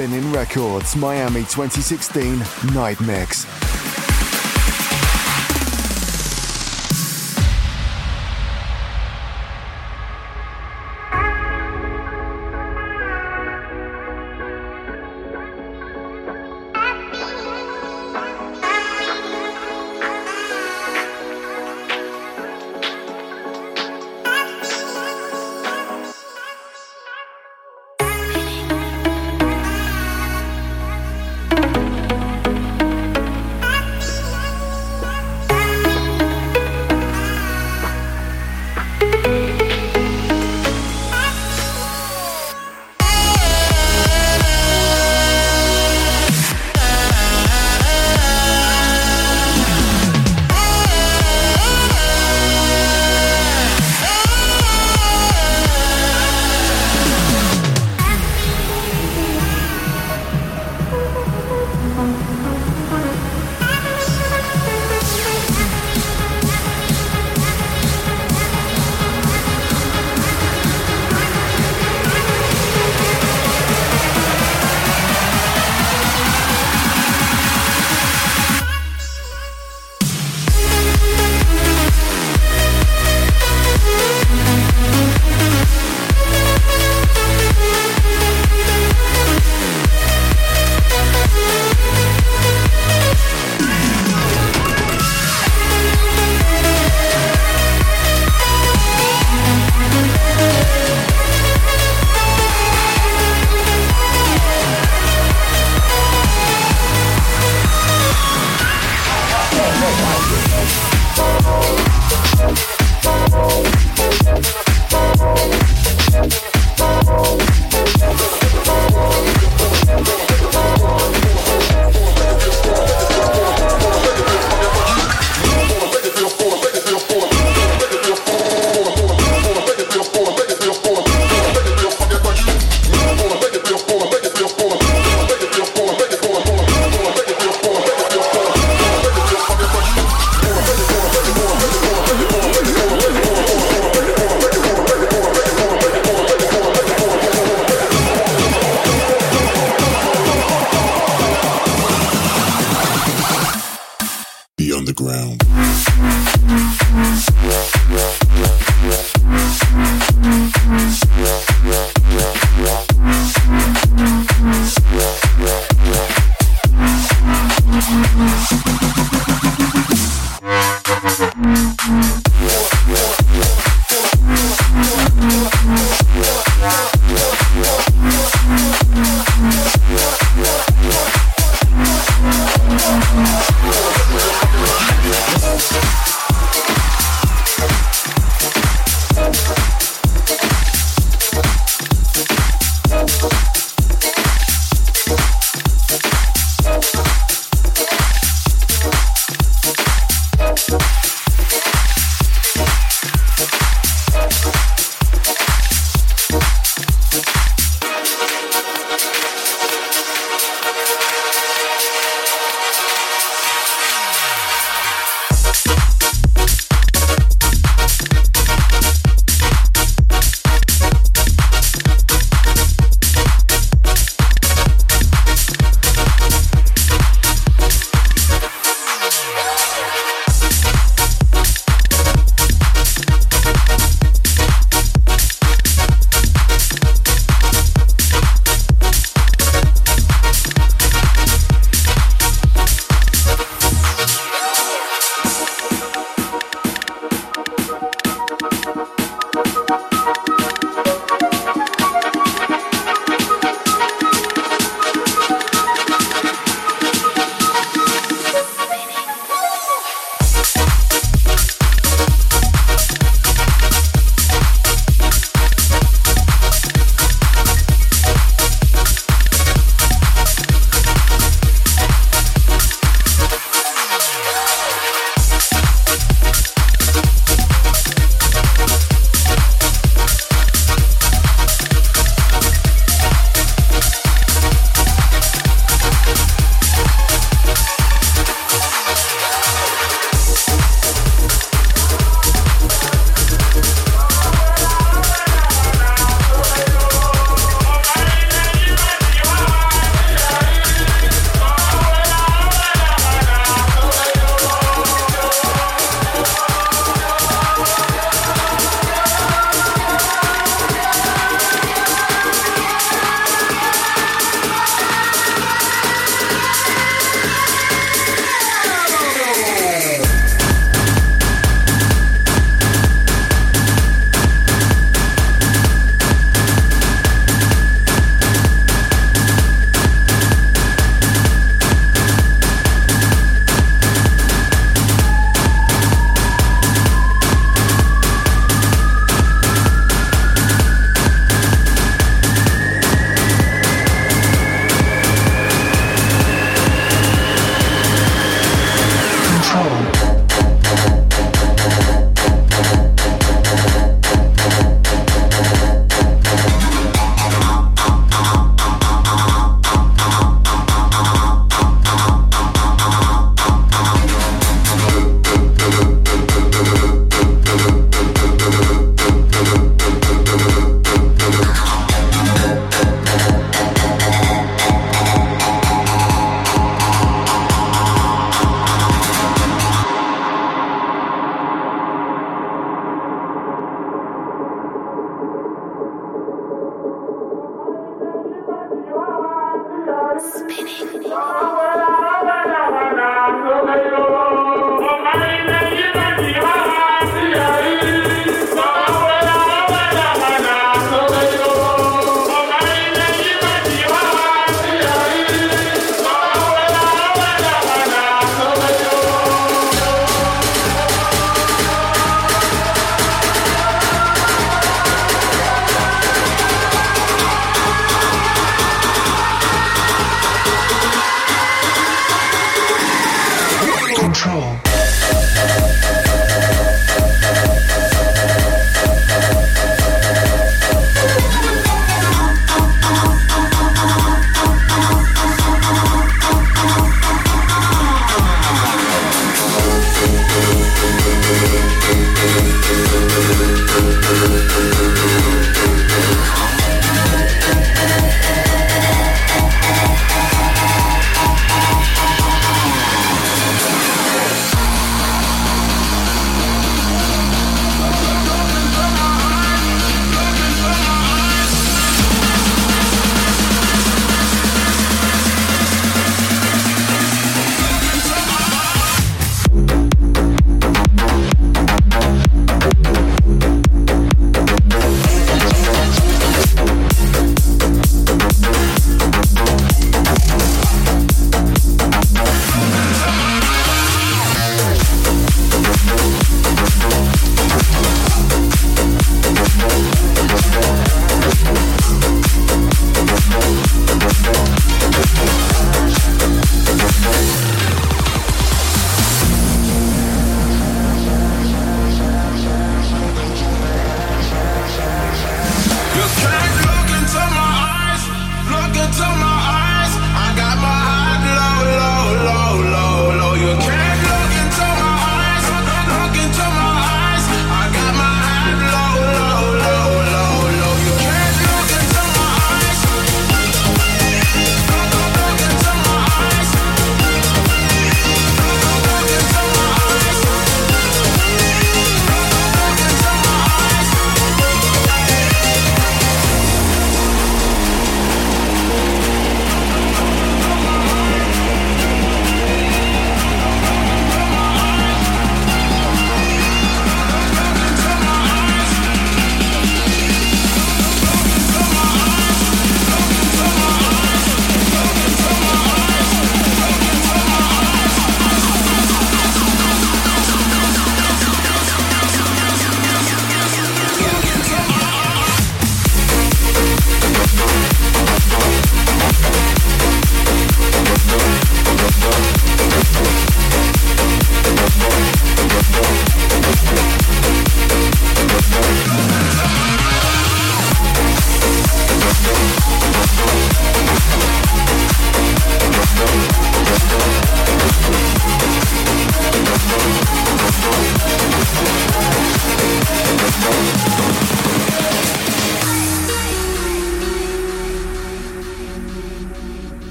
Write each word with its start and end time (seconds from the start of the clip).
Spinnin' 0.00 0.32
Records 0.32 0.96
Miami 0.96 1.40
2016 1.40 2.38
Night 2.72 2.98
Mix. 3.02 3.69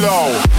Low. 0.00 0.49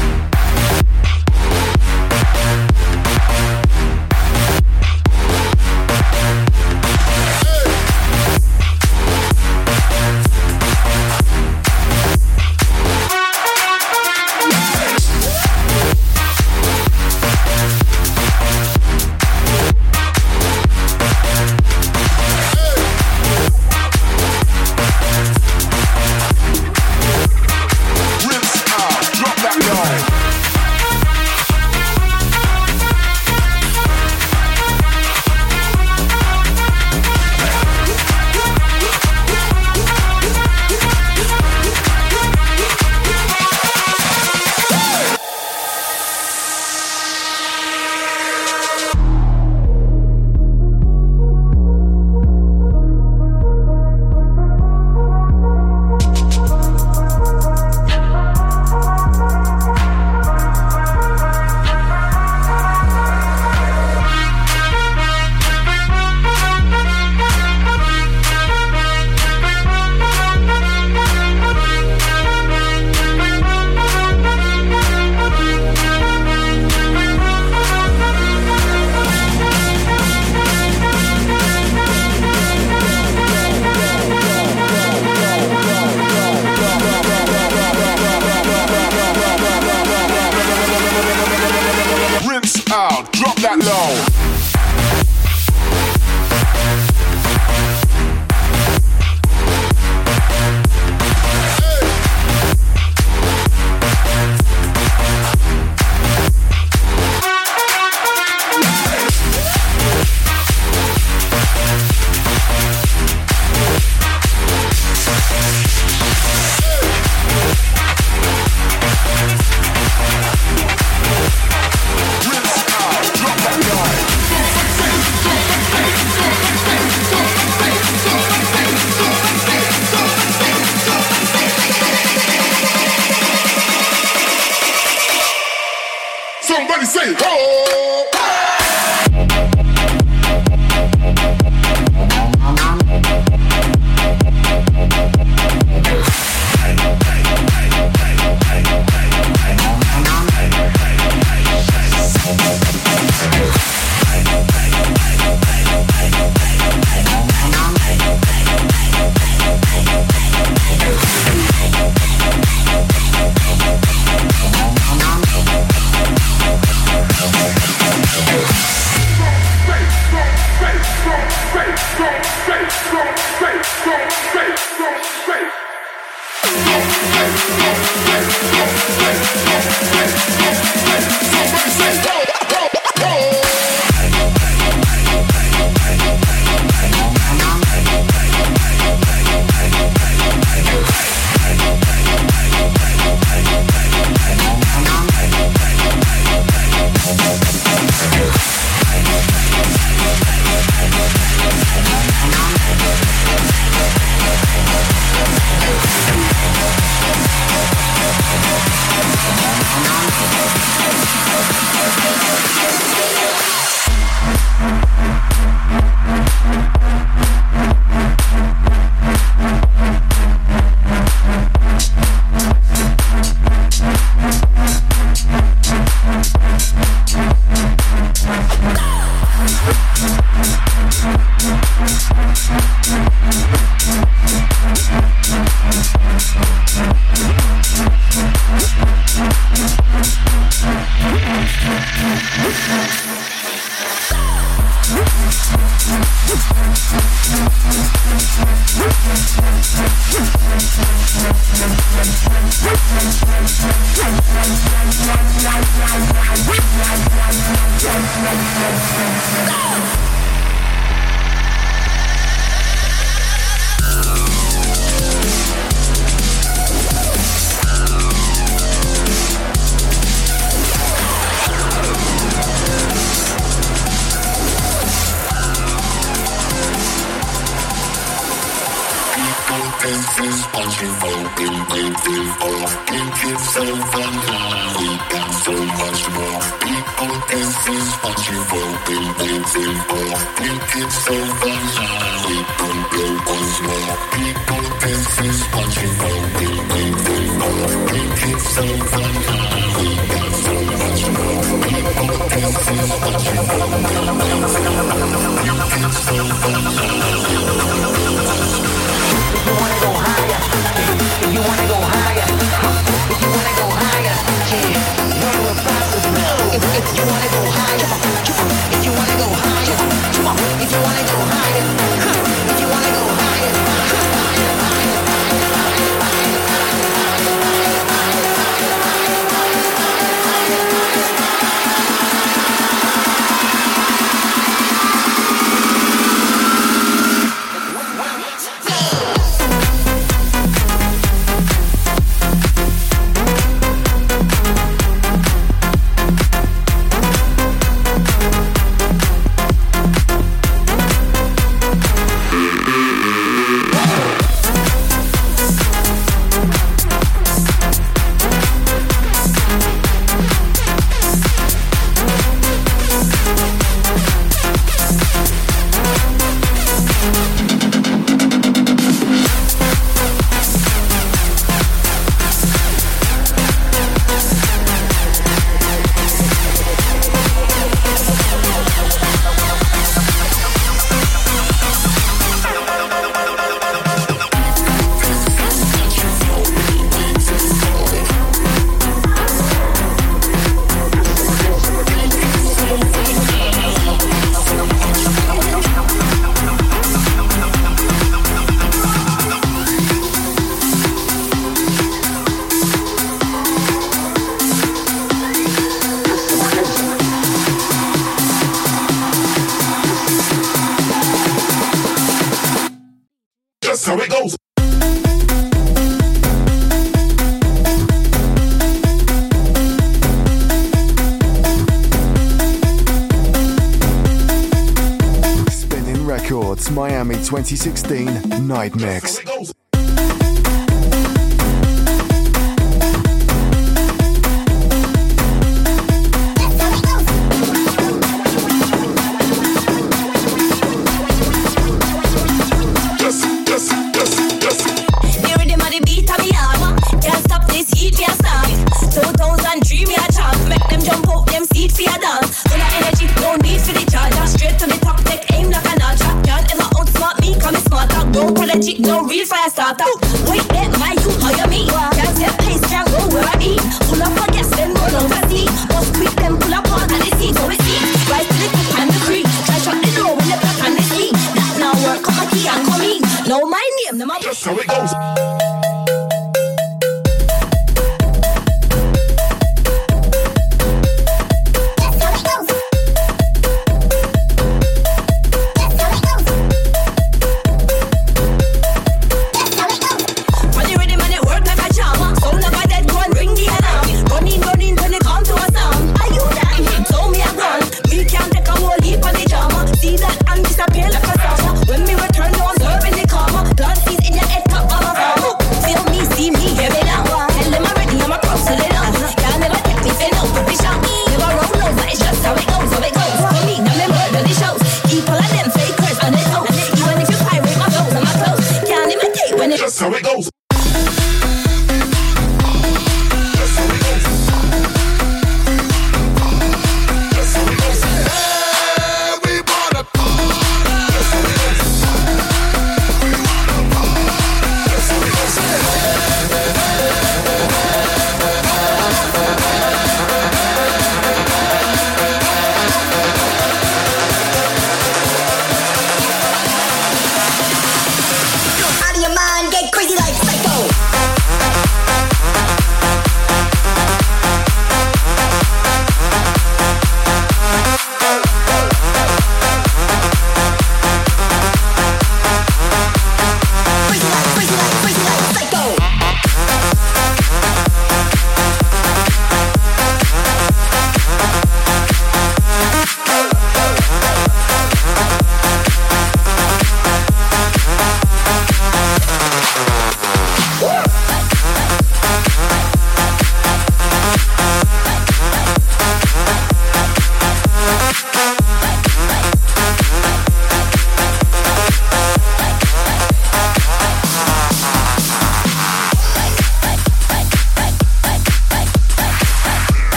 2016 427.92 428.48
Night 428.48 428.74
Mix. 428.76 429.21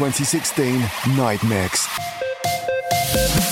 2016 0.00 0.80
Night 1.14 1.44
Mix. 1.44 3.49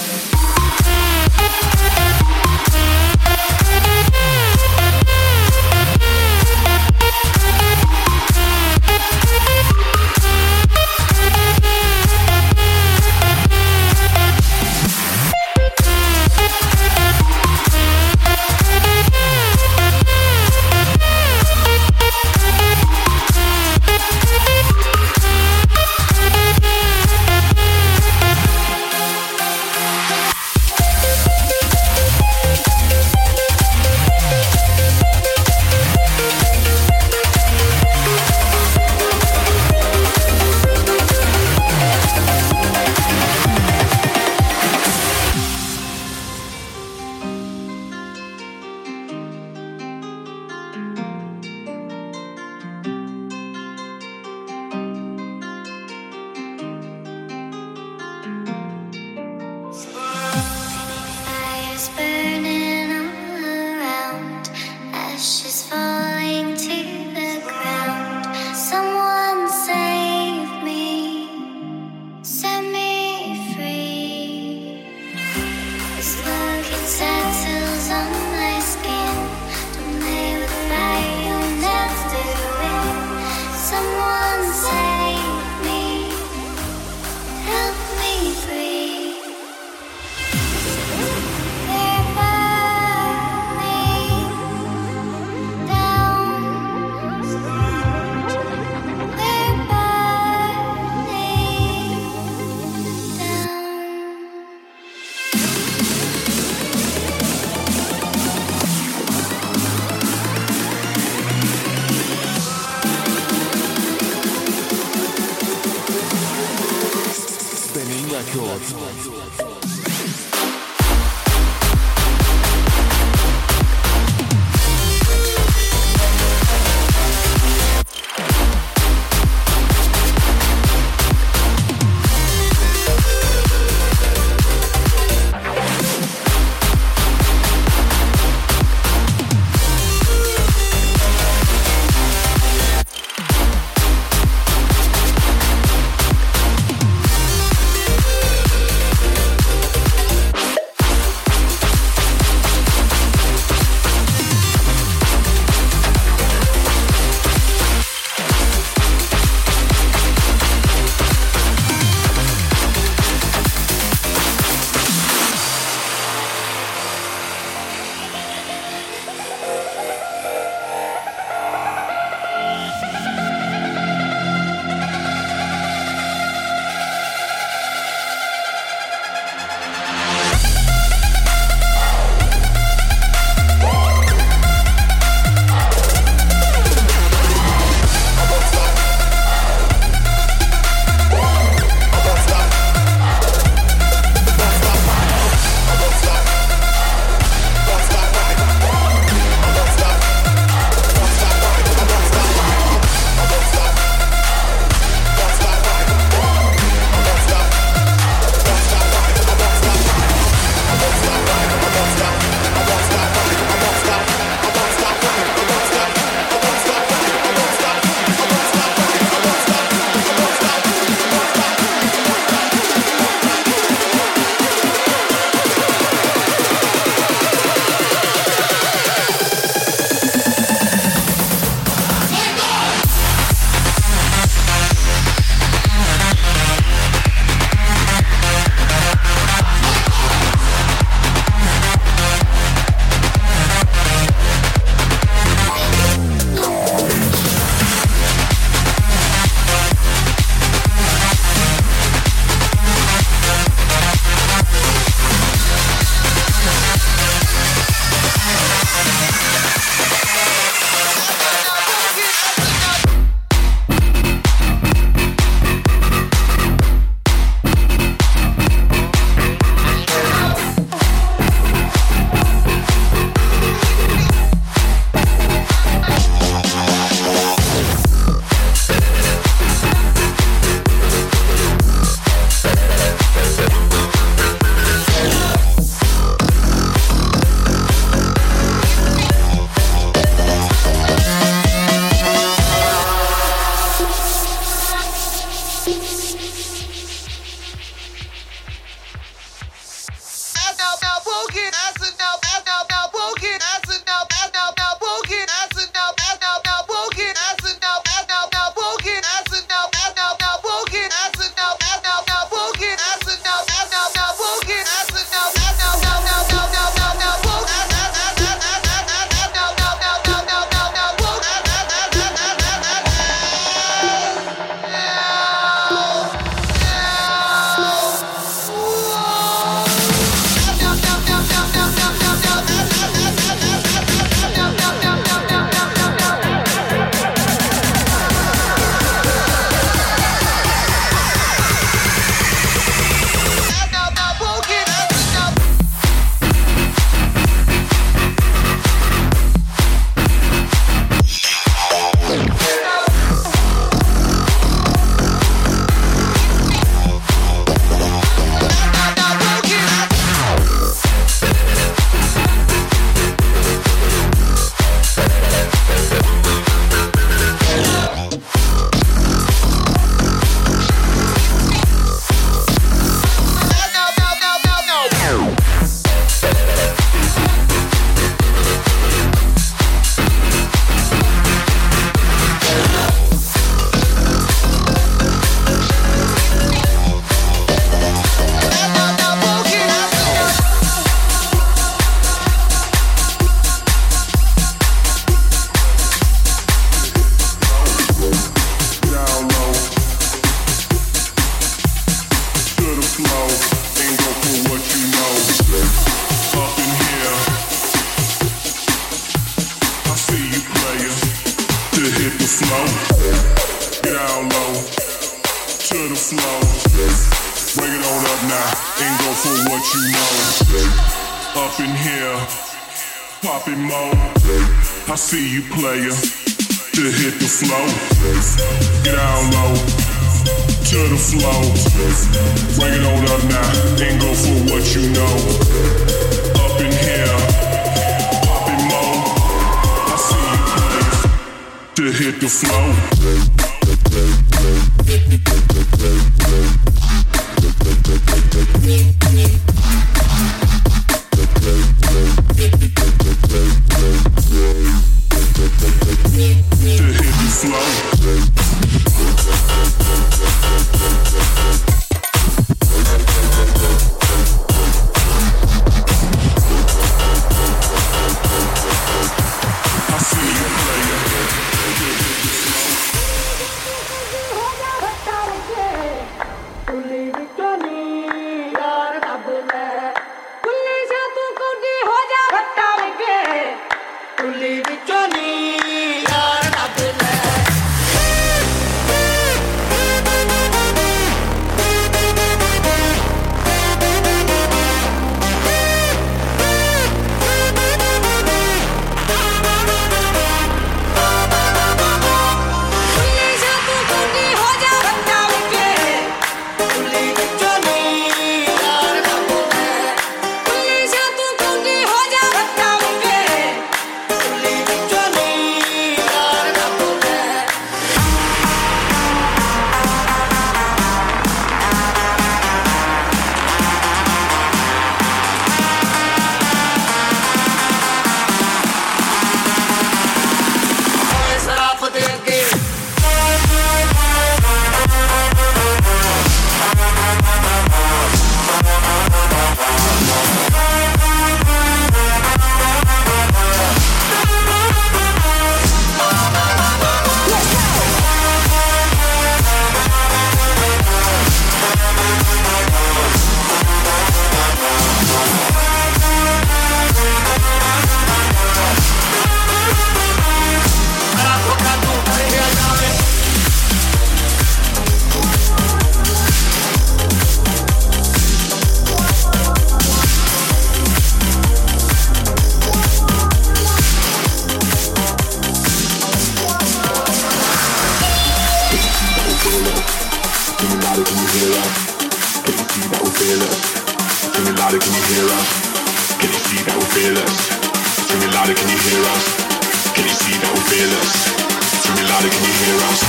louder, 592.19 592.35
can 592.35 592.43
you 592.43 592.51
hear 592.67 592.79
us? 592.91 593.01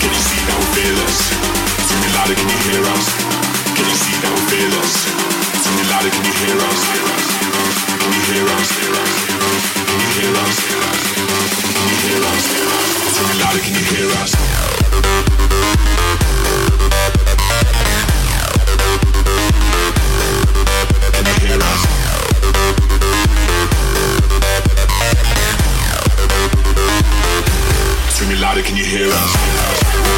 Can 0.00 0.08
you 0.08 0.22
see 0.24 0.40
that 0.48 0.56
we 0.56 0.64
feel 0.72 0.96
us? 1.04 1.18
Tell 1.84 2.00
me 2.00 2.08
louder, 2.16 2.32
can 2.32 2.48
you 2.48 2.56
hear 2.64 2.80
us? 2.80 3.06
Can 3.76 3.84
you 3.84 3.92
see 3.92 4.16
that 4.24 4.32
we 4.32 4.40
feel 4.48 4.72
us? 4.80 5.04
Tell 5.60 5.74
me 5.76 5.84
louder, 5.92 6.08
can 6.08 6.24
you 6.24 6.32
hear 6.32 6.56
us? 6.56 6.80
Can 6.88 8.08
you 8.08 8.24
hear 8.24 8.48
us? 8.48 8.72
Can 8.72 10.00
you 10.00 10.16
hear 10.16 10.32
us? 10.32 10.56
Can 10.64 11.92
you 11.92 11.98
hear 12.08 12.24
us? 12.24 12.44
Tell 13.12 13.28
me 13.28 13.36
louder, 13.36 13.60
can 13.60 13.76
you 13.76 13.84
hear 13.84 14.08
us? 14.16 14.32
Can 21.12 21.24
you 21.28 21.36
hear 21.44 21.60
us? 21.60 21.98
screaming 28.18 28.40
louder, 28.40 28.62
can 28.62 28.76
you 28.76 28.84
hear 28.84 29.06
us? 29.12 30.08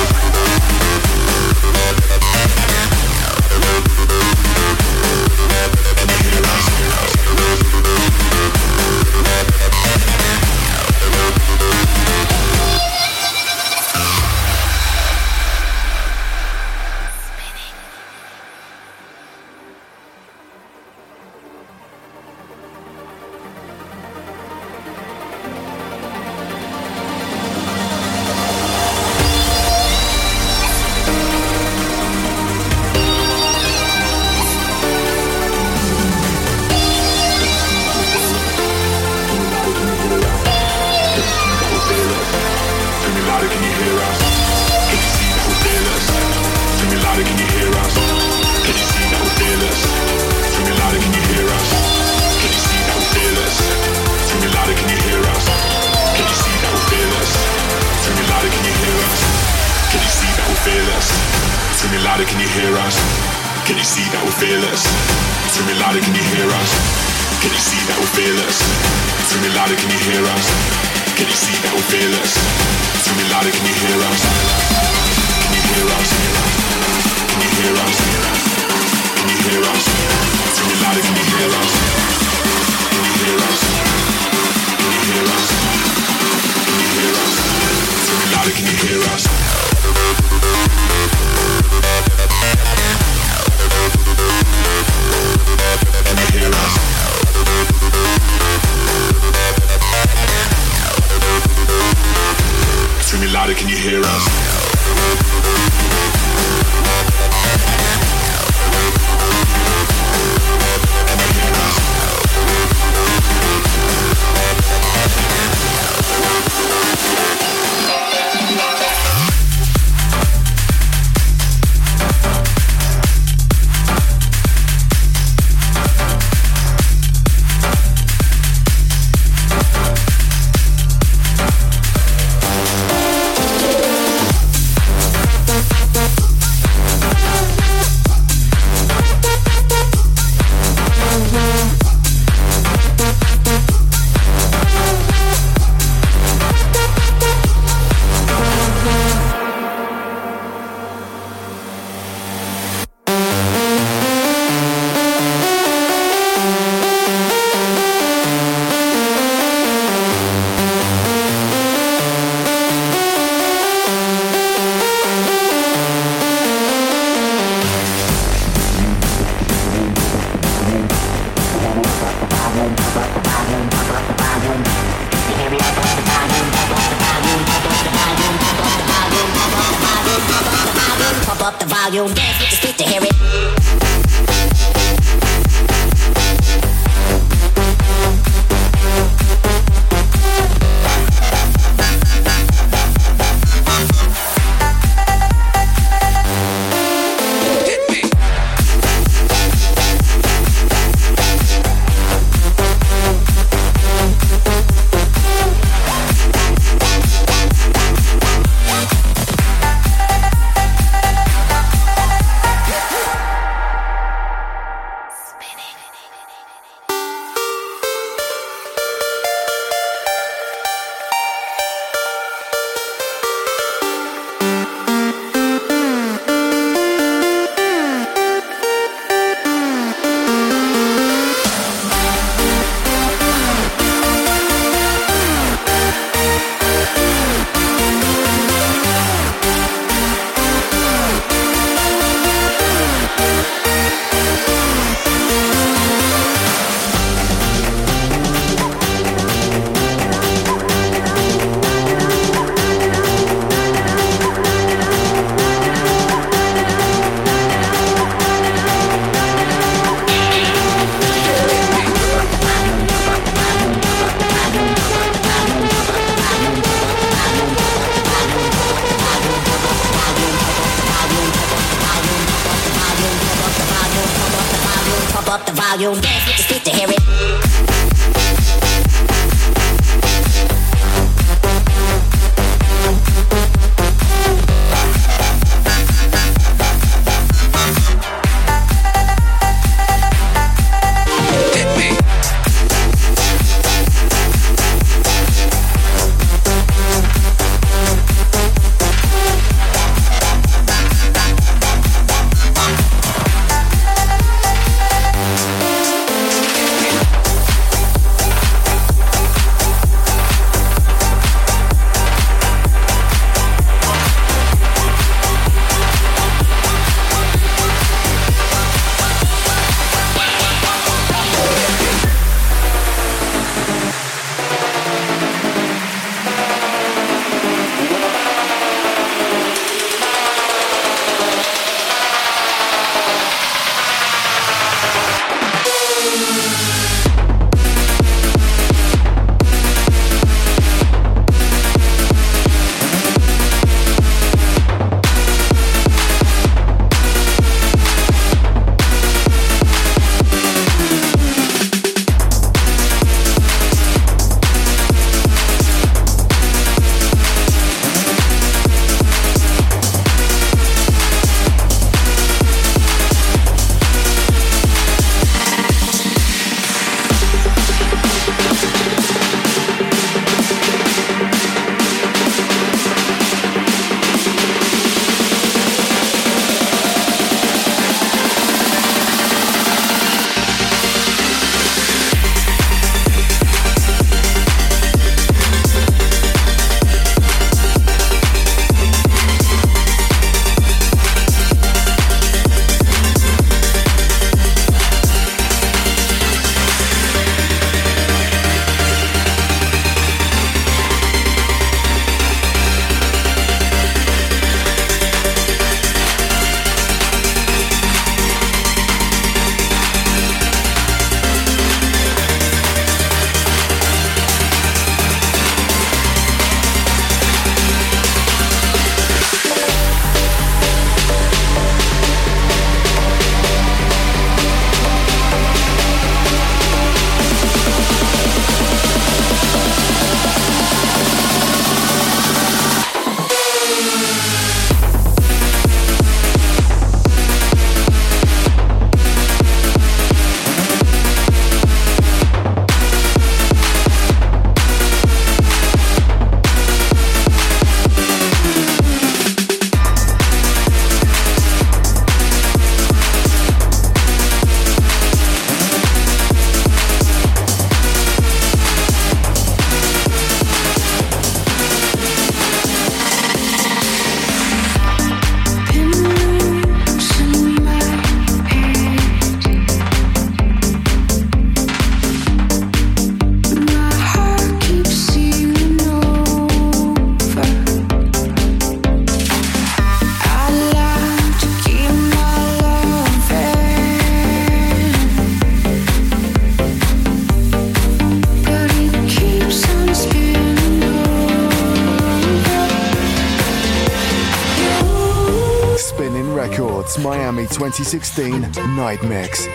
2016 497.46 498.40
Night 498.76 499.02
Mix. 499.02 499.46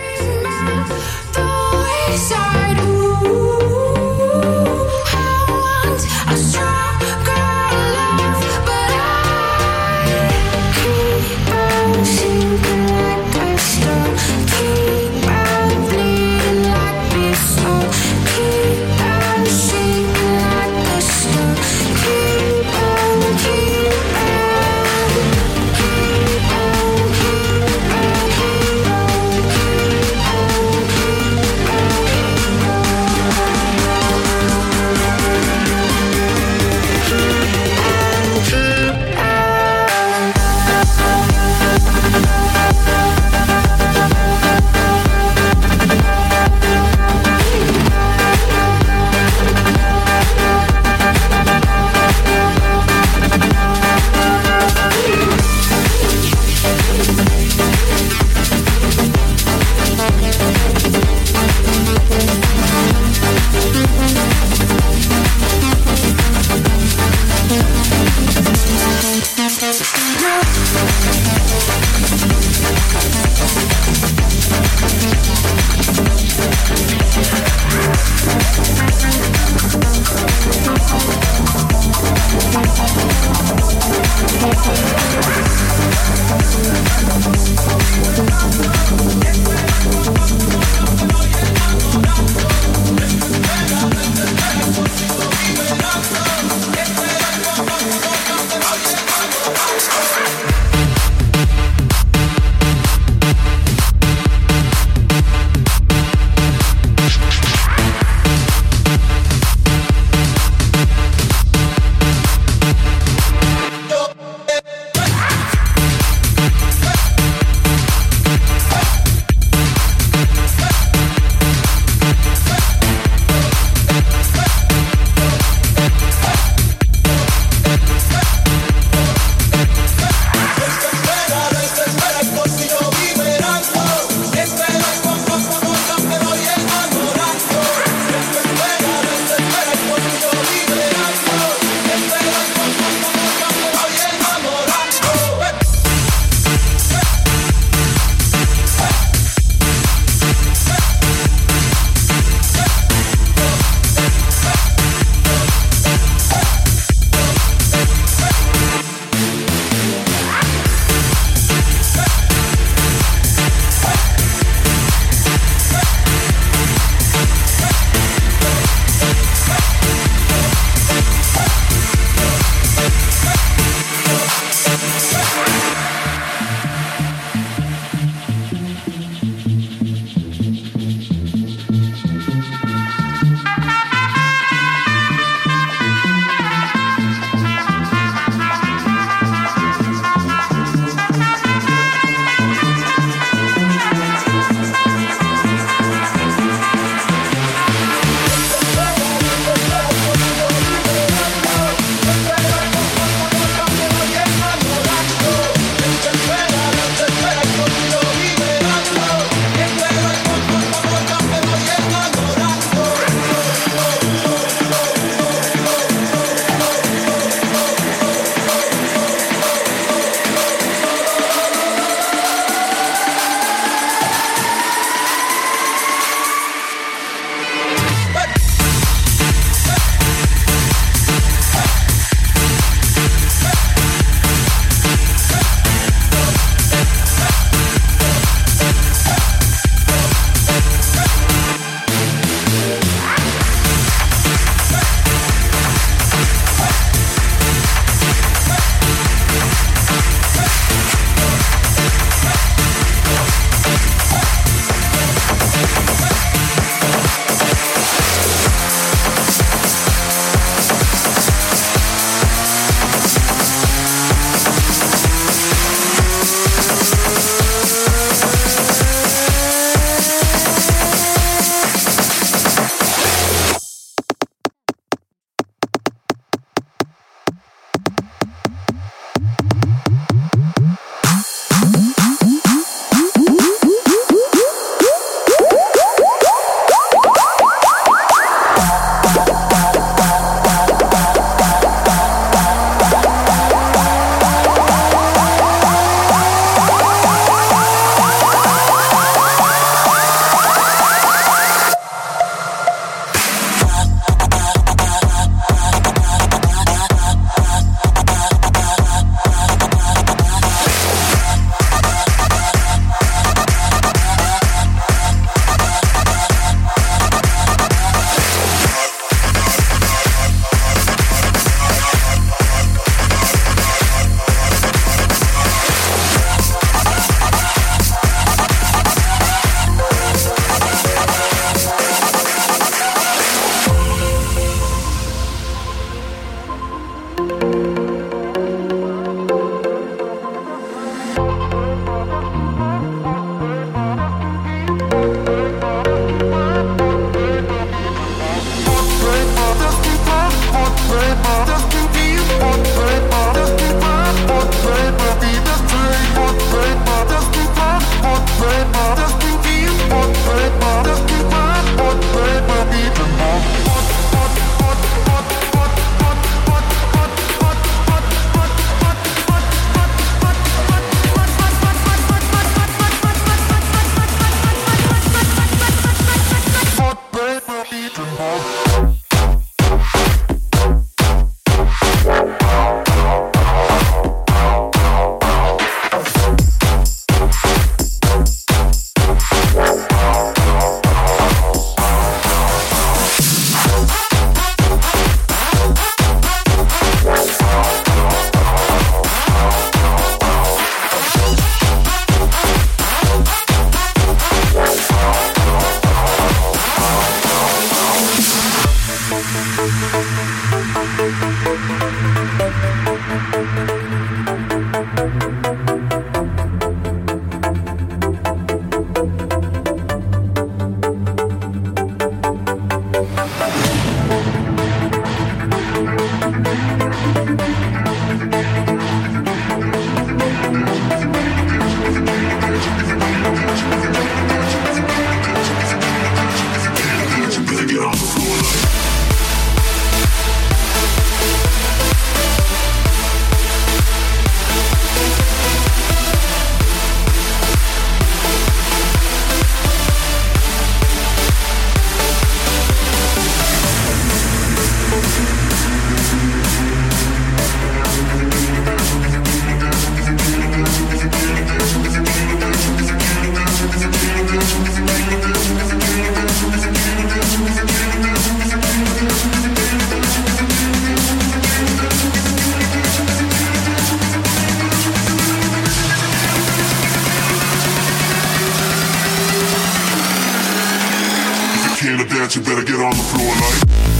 You 482.34 482.40
better 482.42 482.64
get 482.64 482.80
on 482.80 482.90
the 482.90 483.02
floor 483.04 483.36
like. 483.36 483.95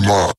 Mad. 0.00 0.37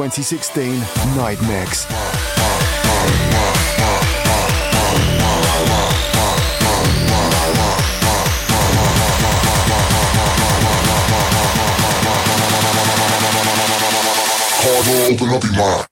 2016 0.00 0.78
Night 1.14 1.38
Mix. 1.42 1.84
Hard 14.62 15.12
open 15.12 15.28
up 15.34 15.44
your 15.44 15.52
mind. 15.52 15.89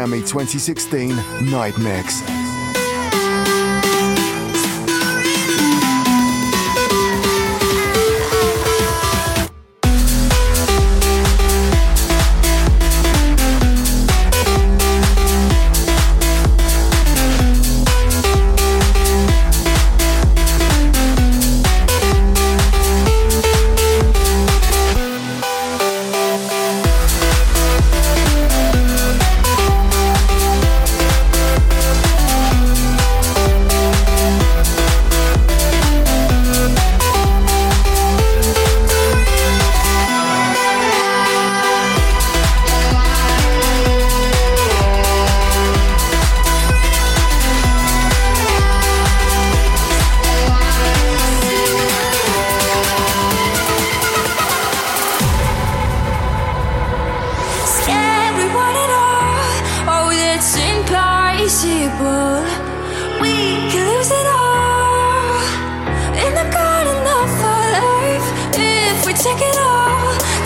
Miami 0.00 0.22
2016 0.22 1.14
Night 1.50 1.76
Mix. 1.76 2.39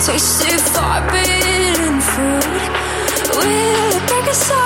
tasted 0.05 0.61
forbidden 0.61 1.99
food. 1.99 2.61
Will 3.35 3.97
it 3.97 4.07
break 4.07 4.27
us? 4.29 4.64